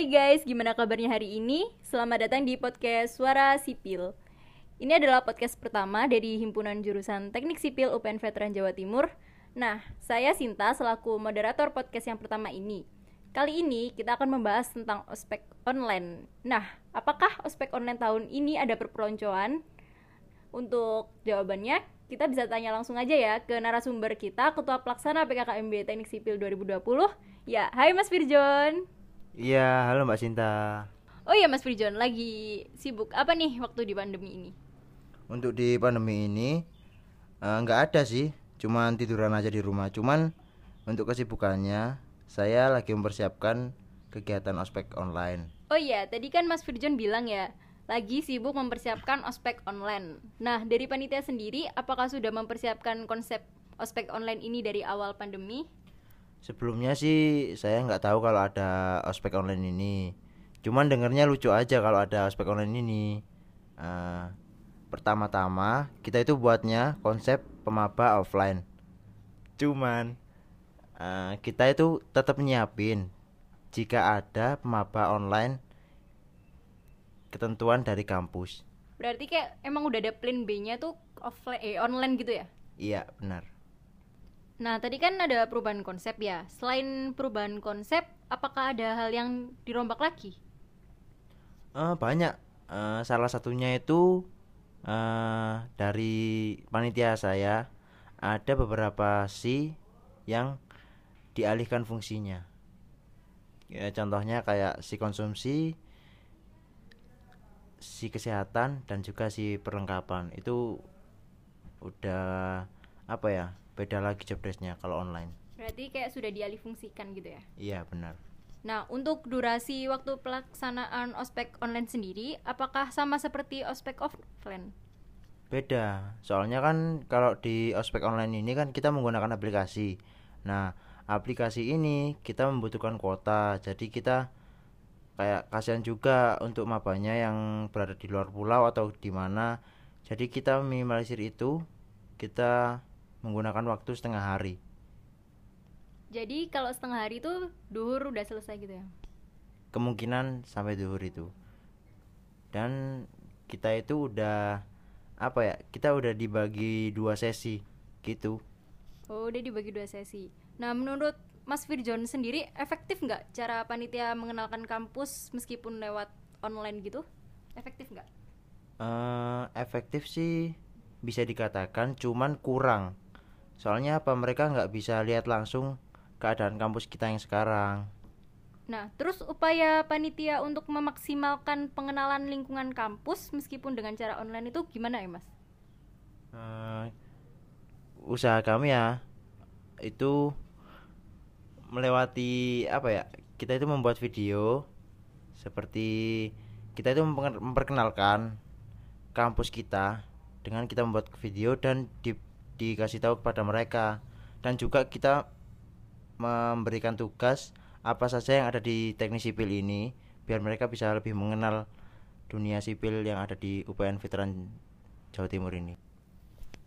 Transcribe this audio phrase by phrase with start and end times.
[0.00, 1.68] Hai guys, gimana kabarnya hari ini?
[1.84, 4.16] Selamat datang di podcast Suara Sipil.
[4.80, 9.12] Ini adalah podcast pertama dari Himpunan Jurusan Teknik Sipil UPN Veteran Jawa Timur.
[9.52, 12.88] Nah, saya Sinta selaku moderator podcast yang pertama ini.
[13.36, 16.24] Kali ini kita akan membahas tentang ospek online.
[16.48, 16.64] Nah,
[16.96, 19.60] apakah ospek online tahun ini ada perpeloncoan?
[20.48, 26.08] Untuk jawabannya, kita bisa tanya langsung aja ya ke narasumber kita, Ketua Pelaksana PKKMB Teknik
[26.08, 26.80] Sipil 2020.
[27.44, 28.99] Ya, hai Mas Firjon.
[29.40, 30.84] Iya, halo Mbak Sinta.
[31.24, 34.50] Oh iya Mas Firjon, lagi sibuk apa nih waktu di pandemi ini?
[35.32, 36.60] Untuk di pandemi ini
[37.40, 39.88] eh, nggak ada sih, cuman tiduran aja di rumah.
[39.88, 40.36] Cuman
[40.84, 41.96] untuk kesibukannya
[42.28, 43.72] saya lagi mempersiapkan
[44.12, 45.48] kegiatan ospek online.
[45.72, 47.48] Oh iya, tadi kan Mas Firjon bilang ya,
[47.88, 50.20] lagi sibuk mempersiapkan ospek online.
[50.36, 53.40] Nah, dari panitia sendiri, apakah sudah mempersiapkan konsep
[53.80, 55.64] ospek online ini dari awal pandemi?
[56.40, 59.96] Sebelumnya sih saya nggak tahu kalau ada ospek online ini.
[60.64, 63.04] Cuman dengernya lucu aja kalau ada ospek online ini.
[63.76, 64.24] Eh,
[64.88, 68.64] pertama-tama kita itu buatnya konsep pemaba offline.
[69.60, 70.16] Cuman
[70.96, 73.12] eh, kita itu tetap nyiapin
[73.70, 75.60] jika ada pemaba online
[77.30, 78.64] ketentuan dari kampus.
[78.96, 82.46] Berarti kayak emang udah ada plan B-nya tuh offline eh online gitu ya?
[82.80, 83.44] Iya, benar.
[84.60, 86.44] Nah, tadi kan ada perubahan konsep ya.
[86.52, 90.36] Selain perubahan konsep, apakah ada hal yang dirombak lagi?
[91.74, 92.34] Eh, banyak.
[92.70, 94.22] Eh, salah satunya itu
[94.84, 96.16] eh, dari
[96.68, 97.66] panitia saya
[98.20, 99.72] ada beberapa si
[100.28, 100.60] yang
[101.32, 102.44] dialihkan fungsinya.
[103.70, 105.78] Ya, contohnya kayak si konsumsi,
[107.80, 110.34] si kesehatan dan juga si perlengkapan.
[110.36, 110.84] Itu
[111.80, 112.66] udah
[113.08, 113.59] apa ya?
[113.80, 115.32] Beda lagi job desk-nya kalau online.
[115.56, 117.40] Berarti kayak sudah dialihfungsikan gitu ya?
[117.56, 118.12] Iya, benar.
[118.60, 124.76] Nah, untuk durasi waktu pelaksanaan ospek online sendiri, apakah sama seperti ospek offline?
[125.48, 129.96] Beda, soalnya kan kalau di ospek online ini kan kita menggunakan aplikasi.
[130.44, 130.76] Nah,
[131.08, 134.28] aplikasi ini kita membutuhkan kuota, jadi kita
[135.16, 139.56] kayak kasihan juga untuk mabanya yang berada di luar pulau atau di mana.
[140.04, 141.64] Jadi kita minimalisir itu,
[142.20, 142.84] kita
[143.24, 144.54] menggunakan waktu setengah hari.
[146.16, 147.32] Jadi kalau setengah hari itu
[147.74, 148.84] duhur udah selesai gitu ya?
[149.74, 151.26] Kemungkinan sampai duhur itu.
[152.54, 153.04] Dan
[153.50, 154.62] kita itu udah
[155.26, 155.54] apa ya?
[155.74, 157.62] Kita udah dibagi dua sesi
[158.06, 158.32] gitu.
[159.10, 160.30] Oh, udah dibagi dua sesi.
[160.62, 161.16] Nah, menurut
[161.48, 166.08] Mas Firjon sendiri efektif nggak cara panitia mengenalkan kampus meskipun lewat
[166.46, 167.00] online gitu?
[167.58, 168.08] Efektif nggak?
[168.80, 170.56] eh efektif sih
[171.06, 172.84] bisa dikatakan cuman kurang
[173.60, 175.76] soalnya apa mereka nggak bisa lihat langsung
[176.16, 177.86] keadaan kampus kita yang sekarang
[178.70, 185.02] Nah, terus upaya panitia untuk memaksimalkan pengenalan lingkungan kampus meskipun dengan cara online itu gimana
[185.02, 185.26] ya, Mas?
[186.30, 186.86] Eh,
[188.06, 189.02] usaha kami ya
[189.82, 190.30] itu
[191.66, 193.02] melewati apa ya
[193.42, 194.62] kita itu membuat video
[195.34, 196.30] seperti
[196.78, 198.38] kita itu memper- memperkenalkan
[199.16, 200.06] kampus kita
[200.46, 202.29] dengan kita membuat video dan di-
[202.60, 204.04] dikasih tahu kepada mereka
[204.44, 205.32] dan juga kita
[206.20, 209.96] memberikan tugas apa saja yang ada di teknik sipil ini
[210.28, 211.64] biar mereka bisa lebih mengenal
[212.28, 214.52] dunia sipil yang ada di UPN Veteran
[215.16, 215.80] Jawa Timur ini.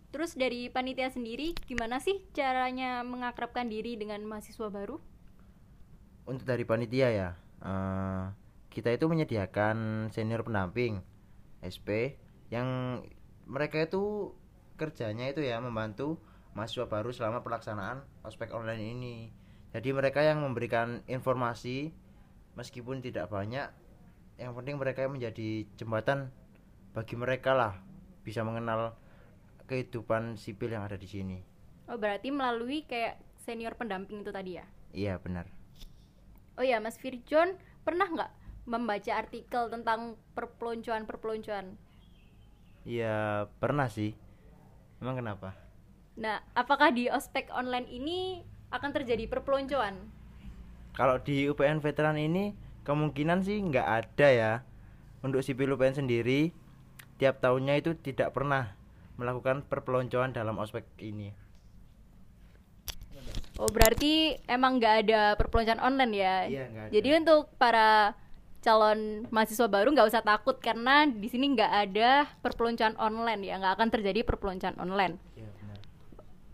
[0.09, 4.97] Terus dari panitia sendiri gimana sih caranya mengakrabkan diri dengan mahasiswa baru?
[6.25, 7.29] Untuk dari panitia ya,
[7.61, 8.23] eh,
[8.73, 11.01] kita itu menyediakan senior pendamping
[11.61, 12.19] SP
[12.53, 12.99] yang
[13.47, 14.35] mereka itu
[14.75, 16.17] kerjanya itu ya membantu
[16.53, 19.15] mahasiswa baru selama pelaksanaan ospek online ini.
[19.73, 21.89] Jadi mereka yang memberikan informasi
[22.53, 23.73] meskipun tidak banyak,
[24.37, 26.29] yang penting mereka yang menjadi jembatan
[26.93, 27.73] bagi mereka lah
[28.21, 28.93] bisa mengenal
[29.65, 31.41] kehidupan sipil yang ada di sini.
[31.89, 34.65] Oh, berarti melalui kayak senior pendamping itu tadi ya?
[34.93, 35.49] Iya benar.
[36.53, 38.31] Oh ya, Mas Firjon pernah nggak
[38.69, 41.75] membaca artikel tentang perpeloncoan-perpeloncoan?
[42.85, 44.13] Iya pernah sih.
[45.03, 45.51] Emang kenapa?
[46.15, 48.39] Nah, apakah di ospek online ini
[48.71, 49.99] akan terjadi perpeloncoan?
[50.95, 52.55] Kalau di UPN veteran ini
[52.87, 54.53] kemungkinan sih nggak ada ya.
[55.19, 56.55] Untuk sipil UPN sendiri
[57.19, 58.79] tiap tahunnya itu tidak pernah
[59.19, 61.35] melakukan perpeloncoan dalam ospek ini.
[63.59, 66.35] Oh, berarti emang nggak ada perpeloncoan online ya?
[66.47, 66.93] Iya, nggak ada.
[66.95, 68.15] Jadi untuk para
[68.63, 73.73] calon mahasiswa baru nggak usah takut karena di sini nggak ada perpeloncoan online ya, nggak
[73.75, 75.19] akan terjadi perpeloncoan online.
[75.35, 75.77] Benar.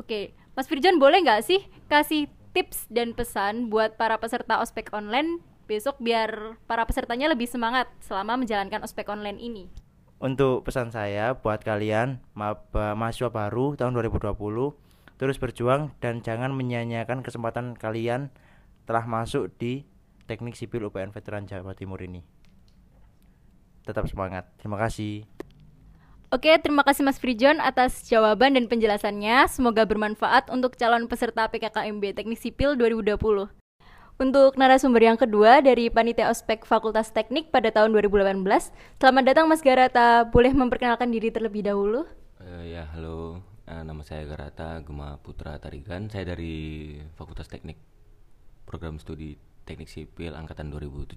[0.02, 5.40] Oke, Mas Firjon boleh nggak sih kasih tips dan pesan buat para peserta ospek online
[5.70, 9.70] besok biar para pesertanya lebih semangat selama menjalankan ospek online ini?
[10.20, 14.36] Untuk pesan saya buat kalian maba mahasiswa baru tahun 2020
[15.22, 18.34] terus berjuang dan jangan menyia-nyiakan kesempatan kalian
[18.90, 19.86] telah masuk di
[20.30, 22.22] Teknik Sipil UPN Veteran Jawa Timur ini.
[23.82, 24.46] Tetap semangat.
[24.62, 25.26] Terima kasih.
[26.30, 29.50] Oke, terima kasih Mas Frijon atas jawaban dan penjelasannya.
[29.50, 33.50] Semoga bermanfaat untuk calon peserta PKKMB Teknik Sipil 2020.
[34.22, 38.46] Untuk narasumber yang kedua dari Panitia Ospek Fakultas Teknik pada tahun 2018,
[39.02, 40.30] selamat datang Mas Garata.
[40.30, 42.06] Boleh memperkenalkan diri terlebih dahulu?
[42.38, 43.42] Uh, ya, halo.
[43.66, 46.14] Uh, nama saya Garata Gema Putra Tarigan.
[46.14, 47.82] Saya dari Fakultas Teknik,
[48.70, 51.14] Program Studi Teknik Sipil Angkatan 2017.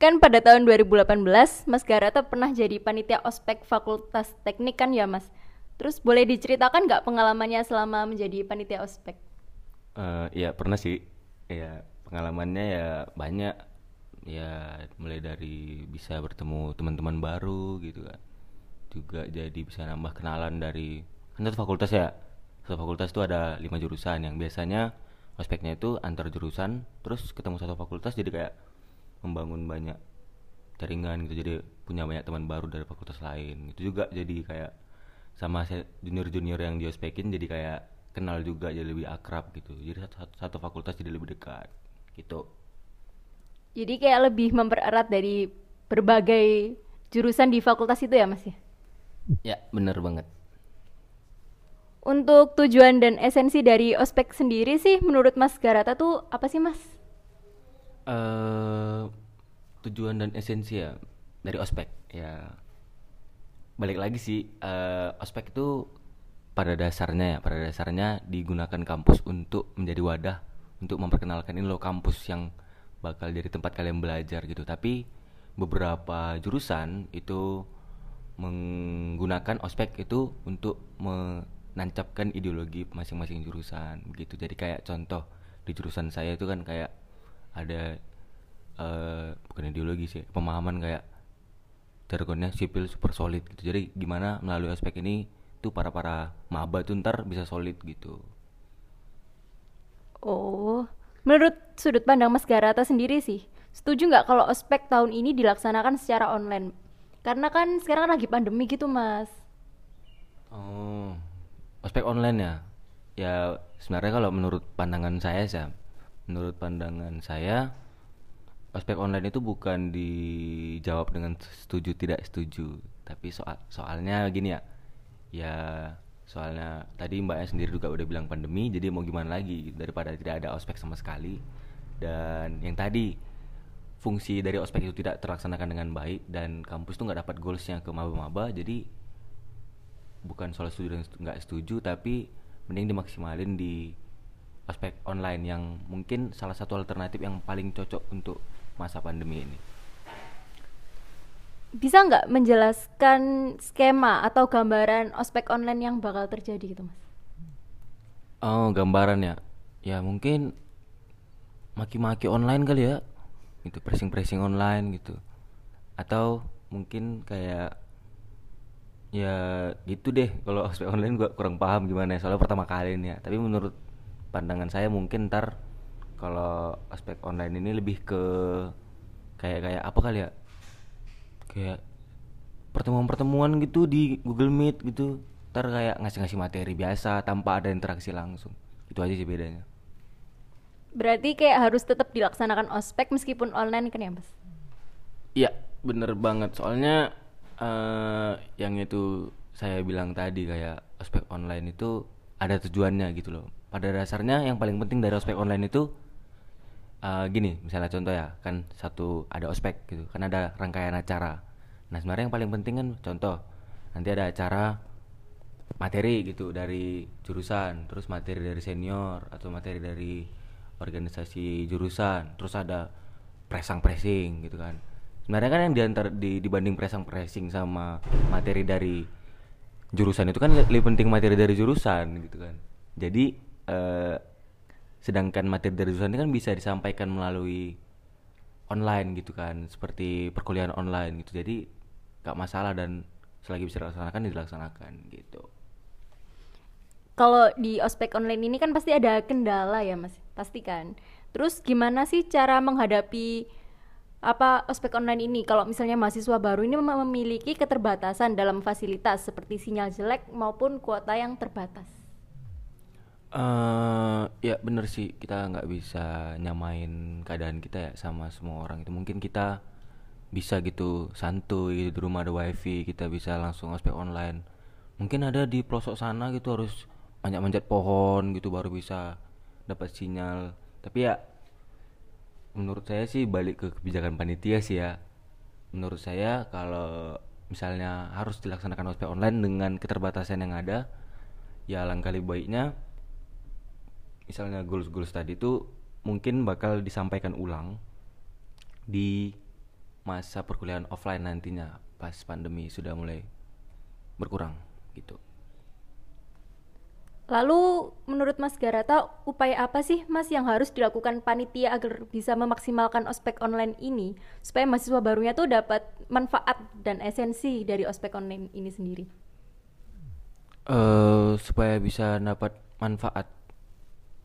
[0.00, 5.28] Kan pada tahun 2018 Mas Garata pernah jadi panitia ospek Fakultas Teknik kan ya Mas?
[5.76, 9.20] Terus boleh diceritakan nggak pengalamannya selama menjadi panitia ospek?
[9.92, 11.04] Uh, ya pernah sih.
[11.52, 13.54] Ya pengalamannya ya banyak.
[14.24, 18.18] Ya mulai dari bisa bertemu teman-teman baru gitu kan.
[18.88, 21.04] Juga jadi bisa nambah kenalan dari
[21.36, 22.16] kan satu fakultas ya.
[22.64, 24.96] Satu fakultas itu ada lima jurusan yang biasanya
[25.40, 28.52] ospeknya itu antar jurusan terus ketemu satu fakultas jadi kayak
[29.24, 29.96] membangun banyak
[30.76, 31.34] jaringan gitu.
[31.40, 31.52] Jadi
[31.86, 34.10] punya banyak teman baru dari fakultas lain itu juga.
[34.10, 34.72] Jadi kayak
[35.38, 35.64] sama
[36.04, 37.80] junior junior yang diospekin jadi kayak
[38.12, 39.72] kenal juga jadi lebih akrab gitu.
[39.72, 41.70] Jadi satu, satu, satu fakultas jadi lebih dekat
[42.18, 42.44] gitu.
[43.72, 45.48] Jadi kayak lebih mempererat dari
[45.88, 46.76] berbagai
[47.08, 48.52] jurusan di fakultas itu ya mas ya?
[49.46, 50.26] Ya bener banget
[52.02, 56.78] untuk tujuan dan esensi dari ospek sendiri sih menurut mas Garata tuh apa sih mas?
[58.02, 59.06] Uh,
[59.86, 60.98] tujuan dan esensi ya
[61.46, 62.58] dari ospek ya.
[63.78, 65.86] Balik lagi sih uh, ospek itu
[66.52, 70.36] pada dasarnya ya pada dasarnya digunakan kampus untuk menjadi wadah
[70.84, 72.52] untuk memperkenalkan ini loh kampus yang
[73.00, 74.66] bakal jadi tempat kalian belajar gitu.
[74.66, 75.06] Tapi
[75.54, 77.62] beberapa jurusan itu
[78.42, 80.82] menggunakan ospek itu untuk
[81.72, 84.36] menancapkan ideologi masing-masing jurusan begitu.
[84.36, 85.24] Jadi kayak contoh
[85.62, 86.90] di jurusan saya itu kan kayak
[87.52, 87.96] ada
[88.80, 91.02] uh, bukan ideologi sih pemahaman kayak
[92.08, 93.72] jargonnya sipil super solid gitu.
[93.72, 95.24] Jadi gimana melalui aspek ini
[95.64, 98.20] tuh para para maba tuh ntar bisa solid gitu.
[100.22, 100.84] Oh
[101.24, 106.34] menurut sudut pandang Mas Garata sendiri sih setuju nggak kalau ospek tahun ini dilaksanakan secara
[106.36, 106.76] online?
[107.22, 109.30] Karena kan sekarang lagi pandemi gitu Mas.
[110.52, 111.16] Oh
[111.82, 112.54] ospek online ya.
[113.12, 113.34] Ya
[113.76, 115.68] sebenarnya kalau menurut pandangan saya sih
[116.24, 117.74] menurut pandangan saya
[118.72, 122.80] ospek online itu bukan dijawab dengan setuju tidak setuju.
[123.04, 124.60] Tapi soal soalnya gini ya
[125.32, 125.54] ya
[126.24, 130.56] soalnya tadi mbaknya sendiri juga udah bilang pandemi jadi mau gimana lagi daripada tidak ada
[130.56, 131.36] ospek sama sekali.
[132.00, 133.14] Dan yang tadi
[134.02, 137.90] fungsi dari ospek itu tidak terlaksanakan dengan baik dan kampus tuh nggak dapat goalsnya ke
[137.94, 138.82] maba-maba jadi
[140.22, 142.30] bukan soal setuju dan nggak setuju tapi
[142.70, 143.90] mending dimaksimalin di
[144.70, 148.38] aspek online yang mungkin salah satu alternatif yang paling cocok untuk
[148.78, 149.58] masa pandemi ini.
[151.72, 153.20] Bisa nggak menjelaskan
[153.58, 157.00] skema atau gambaran ospek online yang bakal terjadi gitu mas?
[158.42, 159.34] Oh gambaran ya,
[159.82, 160.54] ya mungkin
[161.74, 162.96] maki-maki online kali ya,
[163.64, 165.16] itu pressing-pressing online gitu,
[165.96, 167.81] atau mungkin kayak
[169.12, 169.36] ya
[169.84, 170.32] gitu deh.
[170.42, 173.16] Kalau ospek online gua kurang paham gimana ya soalnya pertama kali ini ya.
[173.20, 173.76] Tapi menurut
[174.32, 175.60] pandangan saya mungkin ntar
[176.16, 178.22] kalau aspek online ini lebih ke
[179.38, 180.30] kayak kayak apa kali ya?
[181.52, 181.78] Kayak
[182.72, 185.20] pertemuan-pertemuan gitu di Google Meet gitu.
[185.52, 188.56] Ntar kayak ngasih-ngasih materi biasa tanpa ada interaksi langsung.
[188.88, 189.68] Itu aja sih bedanya.
[190.92, 194.28] Berarti kayak harus tetap dilaksanakan ospek meskipun online kan ya mas?
[195.32, 195.50] Iya
[195.80, 196.56] bener banget.
[196.56, 197.12] Soalnya
[197.62, 202.02] uh, yang itu saya bilang tadi kayak ospek online itu
[202.42, 203.46] ada tujuannya gitu loh.
[203.70, 205.88] Pada dasarnya yang paling penting dari ospek online itu
[207.06, 211.40] uh, gini misalnya contoh ya kan satu ada ospek gitu kan ada rangkaian acara.
[211.94, 213.36] Nah sebenarnya yang paling penting kan contoh
[213.94, 214.64] nanti ada acara
[215.80, 220.24] materi gitu dari jurusan terus materi dari senior atau materi dari
[220.80, 222.90] organisasi jurusan terus ada
[223.48, 224.76] presang pressing gitu kan
[225.22, 229.02] sebenarnya kan yang diantar di dibanding presang pressing sama materi dari
[229.92, 232.54] jurusan itu kan lebih penting materi dari jurusan gitu kan.
[232.96, 233.24] Jadi
[233.68, 234.16] uh,
[235.02, 237.76] sedangkan materi dari jurusan ini kan bisa disampaikan melalui
[238.72, 241.38] online gitu kan seperti perkuliahan online gitu.
[241.38, 241.68] Jadi
[242.24, 243.04] gak masalah dan
[243.44, 245.42] selagi bisa dilaksanakan dilaksanakan gitu.
[247.12, 250.16] Kalau di ospek online ini kan pasti ada kendala ya mas.
[250.32, 250.96] Pasti kan.
[251.36, 253.44] Terus gimana sih cara menghadapi
[254.30, 255.40] apa ospek online ini.
[255.50, 261.14] Kalau misalnya mahasiswa baru ini mem- memiliki keterbatasan dalam fasilitas seperti sinyal jelek maupun kuota
[261.22, 261.88] yang terbatas?
[263.32, 268.90] eh ya bener sih kita nggak bisa nyamain keadaan kita ya sama semua orang itu.
[268.92, 269.64] Mungkin kita
[270.36, 274.38] bisa gitu santuy gitu, di rumah ada wifi kita bisa langsung ospek online.
[275.00, 276.72] Mungkin ada di pelosok sana gitu harus
[277.24, 279.16] banyak manjat pohon gitu baru bisa
[279.70, 280.54] dapat sinyal.
[280.84, 281.14] Tapi ya
[282.52, 285.00] menurut saya sih balik ke kebijakan panitia sih ya
[285.72, 287.16] menurut saya kalau
[287.48, 290.88] misalnya harus dilaksanakan ospek online dengan keterbatasan yang ada
[291.64, 292.76] ya alangkah lebih baiknya
[294.28, 295.64] misalnya goals-goals tadi itu
[296.02, 297.78] mungkin bakal disampaikan ulang
[298.88, 299.32] di
[300.02, 303.22] masa perkuliahan offline nantinya pas pandemi sudah mulai
[304.18, 304.58] berkurang
[304.98, 305.21] gitu.
[307.32, 313.08] Lalu menurut Mas Garata upaya apa sih Mas yang harus dilakukan panitia agar bisa memaksimalkan
[313.08, 314.12] ospek online ini?
[314.44, 315.80] Supaya mahasiswa barunya tuh dapat
[316.12, 319.06] manfaat dan esensi dari ospek online ini sendiri?
[320.68, 323.26] eh supaya bisa dapat manfaat.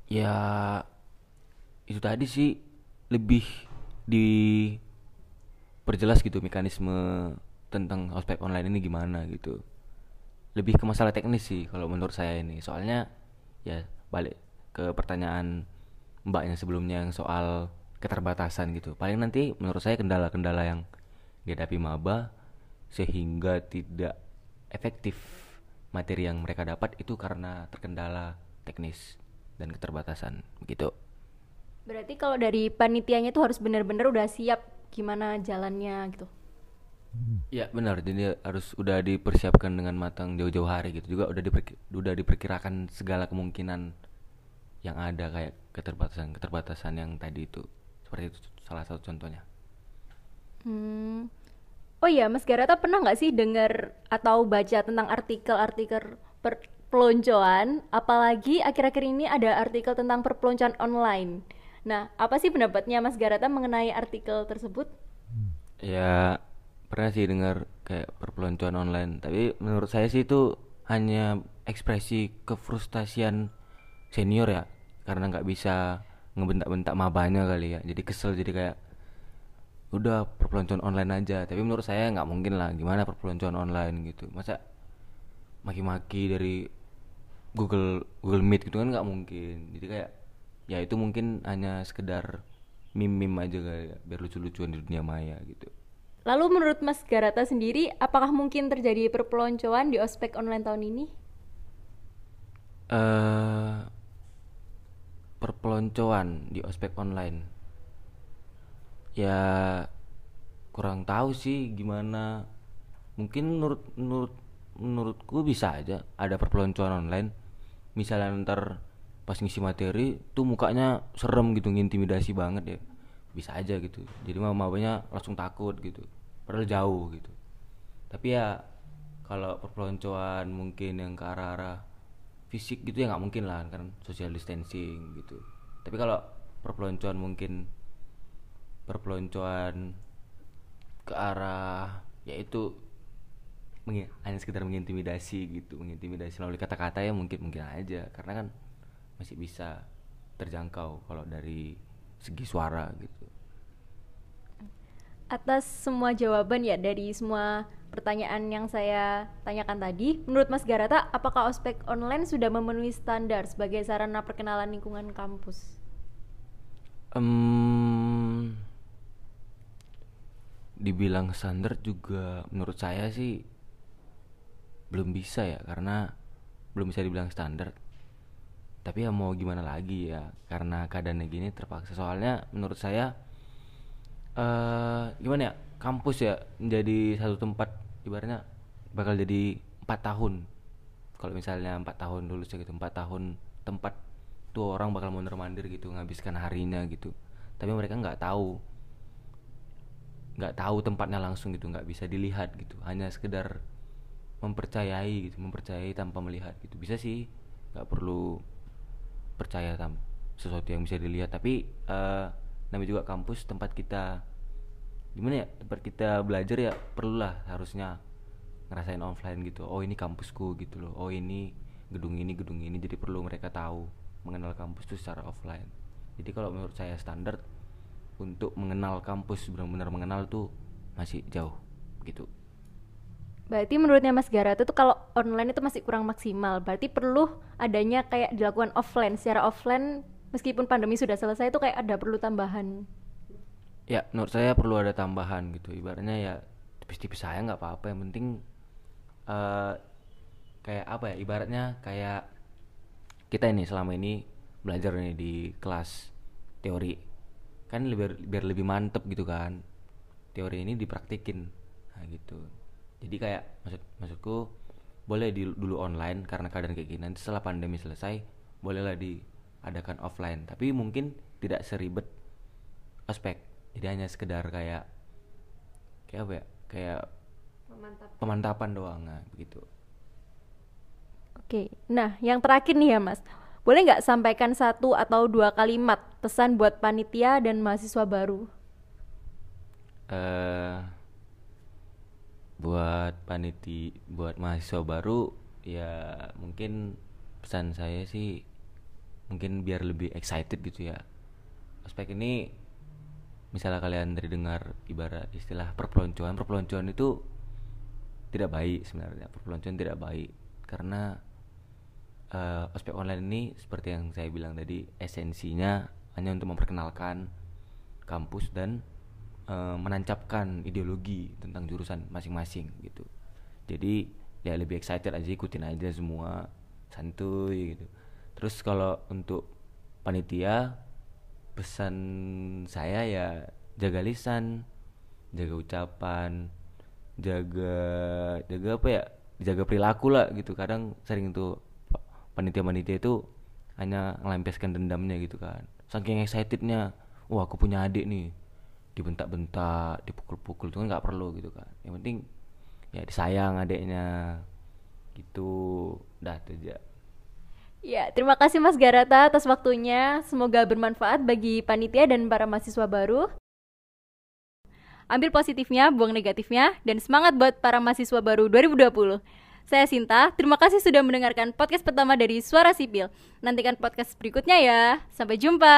[0.07, 0.33] Ya
[1.87, 2.49] itu tadi sih
[3.11, 3.43] lebih
[4.07, 4.79] diperjelas
[6.23, 6.95] gitu mekanisme
[7.73, 9.59] tentang ospek online ini gimana gitu
[10.57, 12.57] lebih ke masalah teknis sih kalau menurut saya ini.
[12.65, 13.05] Soalnya
[13.61, 14.33] ya balik
[14.73, 15.69] ke pertanyaan
[16.25, 17.69] mbaknya sebelumnya yang soal
[18.01, 18.97] keterbatasan gitu.
[18.97, 20.79] Paling nanti menurut saya kendala-kendala yang
[21.45, 22.33] dihadapi maba
[22.89, 24.17] sehingga tidak
[24.73, 25.15] efektif
[25.93, 28.35] materi yang mereka dapat itu karena terkendala
[28.65, 29.15] teknis
[29.61, 30.41] dan keterbatasan.
[30.59, 30.89] Begitu.
[31.87, 34.59] Berarti kalau dari panitianya tuh harus benar-benar udah siap
[34.91, 36.27] gimana jalannya gitu.
[37.47, 41.17] Ya benar, jadi harus udah dipersiapkan dengan matang jauh-jauh hari gitu.
[41.17, 43.95] Juga udah diperki- udah diperkirakan segala kemungkinan
[44.83, 47.63] yang ada kayak keterbatasan-keterbatasan yang tadi itu.
[48.03, 49.41] Seperti itu salah satu contohnya.
[50.67, 51.31] Hmm.
[51.97, 57.81] Oh iya, Mas Garata pernah nggak sih dengar atau baca tentang artikel-artikel perpeloncoan?
[57.89, 61.41] Apalagi akhir-akhir ini ada artikel tentang perpeloncoan online.
[61.87, 64.91] Nah, apa sih pendapatnya Mas Garata mengenai artikel tersebut?
[65.81, 66.41] Ya
[66.87, 70.55] pernah sih dengar kayak perpeloncoan online, tapi menurut saya sih itu
[70.87, 73.51] hanya ekspresi kefrustasian
[74.11, 74.63] senior ya,
[75.03, 76.03] karena nggak bisa
[76.37, 77.79] ngebentak-bentak mabanya kali ya.
[77.83, 78.75] Jadi kesel jadi kayak
[79.91, 81.43] udah perpeloncoan online aja.
[81.43, 84.27] Tapi menurut saya nggak mungkin lah, gimana perpeloncoan online gitu.
[84.31, 84.63] Masa
[85.67, 86.55] maki-maki dari
[87.51, 89.75] Google Google Meet gitu kan nggak mungkin.
[89.75, 90.09] Jadi kayak
[90.67, 92.43] ya itu mungkin hanya sekedar
[92.95, 95.67] meme-meme aja kali ya, biar lucu-lucuan di dunia maya gitu.
[96.27, 101.05] Lalu menurut Mas Garata sendiri, apakah mungkin terjadi perpeloncoan di ospek online tahun ini?
[102.87, 103.75] eh
[105.39, 107.47] perpeloncoan di ospek online?
[109.15, 109.39] Ya
[110.75, 112.43] kurang tahu sih gimana.
[113.15, 114.35] Mungkin menurut menurut
[114.75, 117.31] menurutku bisa aja ada perpeloncoan online.
[117.95, 118.83] Misalnya ntar
[119.23, 122.79] pas ngisi materi tuh mukanya serem gitu ngintimidasi banget ya.
[123.31, 124.03] Bisa aja gitu.
[124.27, 126.03] Jadi mama mamanya langsung takut gitu
[126.47, 127.31] padahal jauh gitu.
[128.07, 128.63] Tapi ya
[129.27, 131.83] kalau perpeloncoan mungkin yang ke arah-arah
[132.47, 135.43] fisik gitu ya nggak mungkin lah kan social distancing gitu.
[135.83, 136.23] Tapi kalau
[136.63, 137.67] perpeloncoan mungkin
[138.87, 139.91] perpeloncoan
[141.03, 142.71] ke arah yaitu
[144.23, 148.07] hanya sekedar mengintimidasi gitu mengintimidasi melalui kata-kata ya mungkin mungkin aja.
[148.15, 148.47] Karena kan
[149.19, 149.83] masih bisa
[150.39, 151.75] terjangkau kalau dari
[152.23, 153.36] segi suara gitu
[155.27, 161.51] Atas semua jawaban ya dari semua pertanyaan yang saya tanyakan tadi, menurut Mas Garata, apakah
[161.51, 165.79] ospek online sudah memenuhi standar sebagai sarana perkenalan lingkungan kampus?
[167.11, 168.55] Em,
[170.79, 173.43] dibilang standar juga menurut saya sih
[174.87, 176.15] belum bisa ya karena
[176.71, 177.75] belum bisa dibilang standar.
[178.79, 181.91] Tapi ya mau gimana lagi ya karena keadaannya gini terpaksa.
[181.91, 183.26] Soalnya menurut saya
[184.37, 185.53] eh gimana ya?
[185.77, 187.69] Kampus ya menjadi satu tempat
[188.05, 188.41] ibaratnya
[188.93, 190.45] bakal jadi empat tahun.
[191.17, 193.93] Kalau misalnya empat tahun lulus gitu empat tahun tempat
[194.53, 197.13] tuh orang bakal mondar mandir gitu nghabiskan harinya gitu.
[197.61, 198.57] Tapi mereka nggak tahu.
[200.37, 202.77] Nggak tahu tempatnya langsung gitu nggak bisa dilihat gitu.
[202.85, 203.61] Hanya sekedar
[204.37, 206.77] mempercayai gitu mempercayai tanpa melihat gitu.
[206.77, 207.25] Bisa sih
[207.73, 208.41] nggak perlu
[209.37, 209.97] percaya tam
[210.37, 211.33] sesuatu yang bisa dilihat.
[211.33, 212.27] Tapi eh
[212.71, 214.21] namanya juga kampus tempat kita
[215.15, 217.97] gimana ya tempat kita belajar ya perlulah harusnya
[218.69, 221.55] ngerasain offline gitu oh ini kampusku gitu loh oh ini
[221.87, 223.87] gedung ini gedung ini jadi perlu mereka tahu
[224.27, 225.65] mengenal kampus tuh secara offline
[226.19, 227.39] jadi kalau menurut saya standar
[228.19, 230.51] untuk mengenal kampus benar-benar mengenal tuh
[230.99, 231.55] masih jauh
[232.03, 232.27] gitu
[233.47, 236.59] Berarti menurutnya Mas Garata tuh kalau online itu masih kurang maksimal.
[236.59, 239.15] Berarti perlu adanya kayak dilakukan offline.
[239.15, 242.83] Secara offline meskipun pandemi sudah selesai itu kayak ada perlu tambahan.
[243.87, 245.71] ya menurut saya perlu ada tambahan gitu.
[245.71, 246.33] Ibaratnya ya
[246.83, 247.85] tipis-tipis saya nggak apa-apa.
[247.91, 248.25] Yang penting
[249.27, 249.73] eh
[250.67, 252.27] kayak apa ya ibaratnya kayak
[253.31, 254.23] kita ini selama ini
[254.63, 256.11] belajar nih di kelas
[256.59, 256.99] teori.
[257.71, 259.63] Kan lebih biar lebih mantep gitu kan.
[260.35, 261.39] Teori ini dipraktikin.
[261.95, 262.39] Nah gitu.
[262.99, 264.35] Jadi kayak maksud maksudku
[265.07, 267.01] boleh di, dulu online karena keadaan kayak gini.
[267.07, 268.19] Nanti setelah pandemi selesai
[268.59, 268.99] bolehlah
[269.69, 272.07] diadakan offline tapi mungkin tidak seribet
[273.07, 273.37] ospek
[273.77, 274.87] jadi hanya sekedar kayak
[276.07, 277.01] kayak apa ya kayak
[278.19, 279.61] pemantapan doang nah begitu
[281.47, 281.71] Oke.
[281.87, 283.23] Nah, yang terakhir nih ya, Mas.
[283.63, 288.51] Boleh nggak sampaikan satu atau dua kalimat pesan buat panitia dan mahasiswa baru?
[290.07, 290.77] eh
[292.57, 295.29] buat paniti buat mahasiswa baru
[295.67, 296.95] ya mungkin
[297.43, 298.46] pesan saya sih
[299.27, 300.97] mungkin biar lebih excited gitu ya.
[301.83, 302.51] Ospek ini
[303.51, 307.19] misalnya kalian dari dengar ibarat istilah perpeloncoan perpeloncoan itu
[308.31, 309.27] tidak baik sebenarnya.
[309.31, 310.31] Perpeloncoan tidak baik
[310.67, 311.15] karena
[312.31, 315.87] eh, ospek online ini seperti yang saya bilang tadi esensinya
[316.19, 317.27] hanya untuk memperkenalkan
[318.07, 318.83] kampus dan
[319.47, 323.03] eh, menancapkan ideologi tentang jurusan masing-masing gitu.
[323.67, 324.07] Jadi
[324.47, 326.47] ya lebih excited aja ikutin aja semua
[326.87, 327.83] santuy gitu
[328.37, 329.49] terus kalau untuk
[330.05, 330.77] panitia
[331.57, 331.95] pesan
[332.69, 333.27] saya ya
[333.81, 334.61] jaga lisan
[335.33, 336.53] jaga ucapan
[337.17, 337.77] jaga
[338.45, 339.03] jaga apa ya
[339.41, 340.53] jaga perilaku lah gitu.
[340.53, 342.03] Kadang sering tuh pa-
[342.37, 343.25] panitia-panitia itu
[343.77, 345.65] hanya ngelampiaskan dendamnya gitu kan.
[345.89, 346.93] Saking excitednya
[347.29, 348.33] wah aku punya adik nih.
[348.97, 351.69] Dibentak-bentak dipukul-pukul itu kan nggak perlu gitu kan.
[351.85, 352.17] Yang penting
[352.93, 354.05] ya disayang adiknya.
[355.17, 355.49] Gitu.
[356.21, 356.77] Dah aja
[357.85, 360.19] Ya, terima kasih Mas Garata atas waktunya.
[360.25, 363.29] Semoga bermanfaat bagi panitia dan para mahasiswa baru.
[365.07, 369.23] Ambil positifnya, buang negatifnya, dan semangat buat para mahasiswa baru 2020.
[369.67, 373.07] Saya Sinta, terima kasih sudah mendengarkan podcast pertama dari Suara Sipil.
[373.39, 374.81] Nantikan podcast berikutnya ya.
[375.15, 375.77] Sampai jumpa.